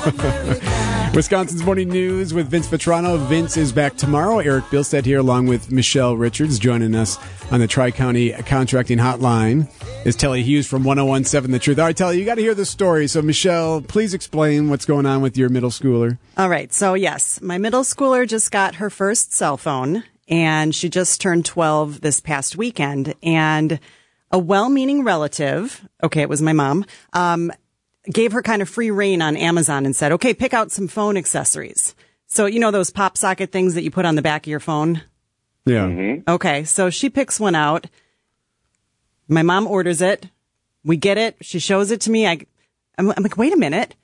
[1.14, 3.18] Wisconsin's Morning News with Vince Vitrano.
[3.26, 4.38] Vince is back tomorrow.
[4.38, 7.18] Eric Bilstead here, along with Michelle Richards, joining us
[7.50, 9.68] on the Tri County Contracting Hotline.
[10.06, 11.78] Is Telly Hughes from 1017 The Truth.
[11.78, 13.08] All right, Telly, you got to hear the story.
[13.08, 16.16] So, Michelle, please explain what's going on with your middle schooler.
[16.38, 16.72] All right.
[16.72, 21.44] So, yes, my middle schooler just got her first cell phone, and she just turned
[21.44, 23.14] 12 this past weekend.
[23.22, 23.78] And
[24.30, 27.52] a well meaning relative, okay, it was my mom, um,
[28.10, 31.16] gave her kind of free reign on Amazon and said, okay, pick out some phone
[31.16, 31.94] accessories.
[32.26, 34.60] So, you know, those pop socket things that you put on the back of your
[34.60, 35.02] phone?
[35.66, 35.86] Yeah.
[35.86, 36.30] Mm-hmm.
[36.30, 36.64] Okay.
[36.64, 37.86] So she picks one out.
[39.28, 40.28] My mom orders it.
[40.84, 41.36] We get it.
[41.40, 42.26] She shows it to me.
[42.26, 42.40] I,
[42.96, 43.94] I'm, I'm like, wait a minute.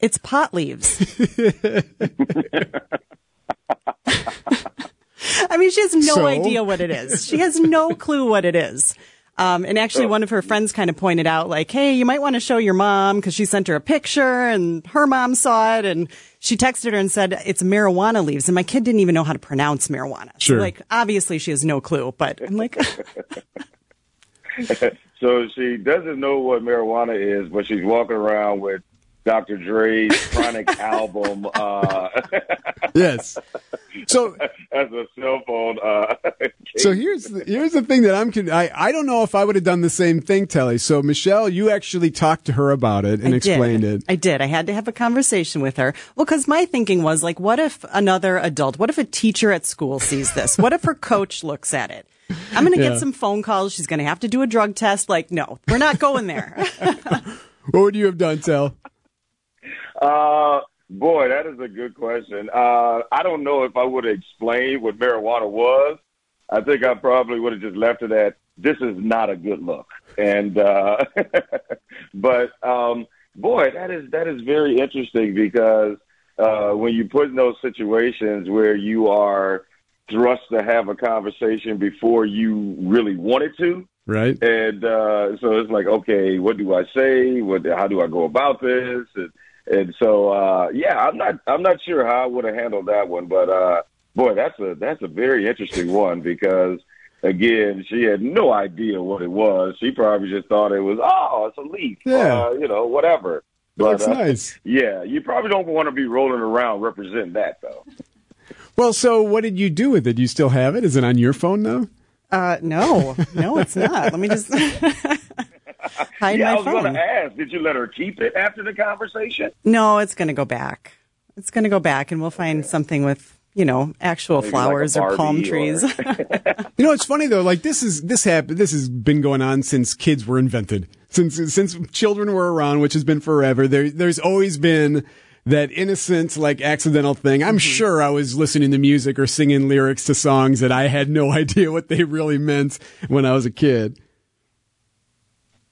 [0.00, 0.98] It's pot leaves.
[5.50, 6.26] I mean, she has no So?
[6.26, 7.26] idea what it is.
[7.26, 8.94] She has no clue what it is.
[9.36, 12.20] Um, and actually, one of her friends kind of pointed out, like, hey, you might
[12.20, 15.78] want to show your mom because she sent her a picture and her mom saw
[15.78, 15.84] it.
[15.84, 18.48] And she texted her and said, it's marijuana leaves.
[18.48, 20.30] And my kid didn't even know how to pronounce marijuana.
[20.38, 20.58] Sure.
[20.58, 22.14] So, like, obviously, she has no clue.
[22.16, 22.78] But I'm like,
[25.20, 28.82] So she doesn't know what marijuana is, but she's walking around with
[29.24, 29.56] Dr.
[29.56, 32.08] Dre's Chronic album uh,
[32.94, 33.38] Yes.
[34.06, 34.36] So,
[34.74, 35.78] as a cell phone.
[35.82, 36.14] Uh,
[36.76, 39.44] so here's the, here's the thing that I'm con- I I don't know if I
[39.44, 40.78] would have done the same thing, Telly.
[40.78, 44.02] So Michelle, you actually talked to her about it and I explained did.
[44.02, 44.04] it.
[44.08, 44.40] I did.
[44.42, 45.94] I had to have a conversation with her.
[46.16, 49.64] Well, because my thinking was like, what if another adult, what if a teacher at
[49.64, 50.58] school sees this?
[50.58, 52.06] What if her coach looks at it?
[52.52, 52.90] I'm going to Yeah.
[52.90, 53.72] get some phone calls.
[53.74, 55.08] She's going to have to do a drug test.
[55.08, 56.64] Like, no, we're not going there.
[57.70, 58.76] What would you have done, Tell?
[60.00, 60.60] Uh,
[60.98, 62.48] boy, that is a good question.
[62.52, 65.98] Uh, I don't know if I would have explained what marijuana was.
[66.50, 69.62] I think I probably would have just left it at this is not a good
[69.62, 69.86] look.
[70.16, 70.98] And uh,
[72.14, 75.96] but um, boy, that is that is very interesting because
[76.38, 79.64] uh, when you put in those situations where you are
[80.10, 84.40] thrust to have a conversation before you really wanted to, Right?
[84.42, 87.40] and uh, so it's like, okay, what do I say?
[87.40, 89.06] What, how do I go about this?
[89.16, 89.32] And,
[89.66, 93.08] and so, uh, yeah, I'm not, I'm not sure how I would have handled that
[93.08, 93.82] one, but uh,
[94.14, 96.80] boy, that's a, that's a very interesting one because
[97.22, 99.74] again, she had no idea what it was.
[99.80, 102.46] She probably just thought it was, oh, it's a leaf, Yeah.
[102.46, 103.42] uh, you know, whatever.
[103.76, 104.58] But Looks uh, nice.
[104.62, 107.84] yeah, you probably don't want to be rolling around representing that though.
[108.76, 110.14] Well, so what did you do with it?
[110.14, 110.84] Do you still have it?
[110.84, 111.88] Is it on your phone now?
[112.30, 114.12] Uh, no, no, it's not.
[114.12, 114.50] Let me just
[116.18, 118.72] hide yeah, I was going to ask, did you let her keep it after the
[118.72, 119.50] conversation?
[119.64, 120.92] No, it's going to go back.
[121.36, 124.64] It's going to go back, and we'll find something with you know actual Maybe like
[124.64, 125.94] flowers or palm Barbie or- trees.
[126.76, 127.42] You know, it's funny though.
[127.42, 128.58] Like this is this happened.
[128.58, 130.88] This has been going on since kids were invented.
[131.08, 133.68] Since since children were around, which has been forever.
[133.68, 135.04] There there's always been
[135.46, 137.42] that innocent, like accidental thing.
[137.42, 137.58] I'm mm-hmm.
[137.58, 141.30] sure I was listening to music or singing lyrics to songs that I had no
[141.32, 142.78] idea what they really meant
[143.08, 144.00] when I was a kid.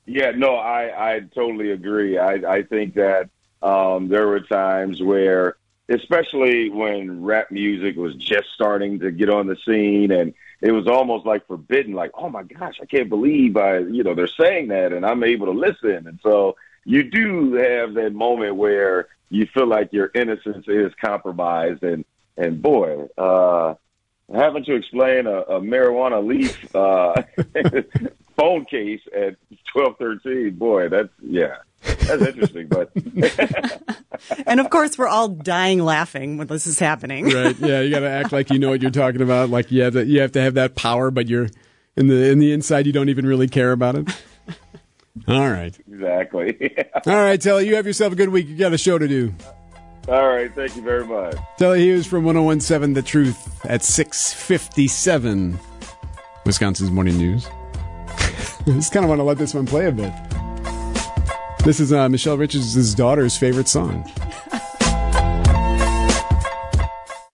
[0.06, 2.18] Yeah, no, I, I totally agree.
[2.18, 3.30] I, I think that
[3.62, 5.56] um, there were times where,
[5.88, 10.88] especially when rap music was just starting to get on the scene, and it was
[10.88, 11.92] almost like forbidden.
[11.94, 15.22] Like, oh my gosh, I can't believe I, you know, they're saying that, and I'm
[15.22, 16.06] able to listen.
[16.08, 21.84] And so you do have that moment where you feel like your innocence is compromised,
[21.84, 22.04] and
[22.36, 23.74] and boy, uh,
[24.32, 27.22] having to explain a, a marijuana leaf uh,
[28.36, 29.36] phone case at
[29.72, 32.68] twelve thirteen, boy, that's yeah, that's interesting.
[32.68, 32.90] But
[34.46, 37.26] and of course, we're all dying laughing when this is happening.
[37.26, 37.56] Right?
[37.58, 39.50] Yeah, you got to act like you know what you're talking about.
[39.50, 41.48] Like you have to, you have to have that power, but you're
[41.96, 44.08] in the in the inside, you don't even really care about it.
[45.28, 46.74] All right, exactly.
[47.06, 48.48] all right, Telly, you have yourself a good week.
[48.48, 49.34] You got a show to do.
[50.08, 51.36] All right, thank you very much.
[51.58, 55.58] Telly Hughes from 1017 The Truth at 657.
[56.46, 57.46] Wisconsin's Morning News.
[58.66, 60.12] I just kind of want to let this one play a bit.
[61.64, 64.08] This is uh, Michelle Richards' daughter's favorite song.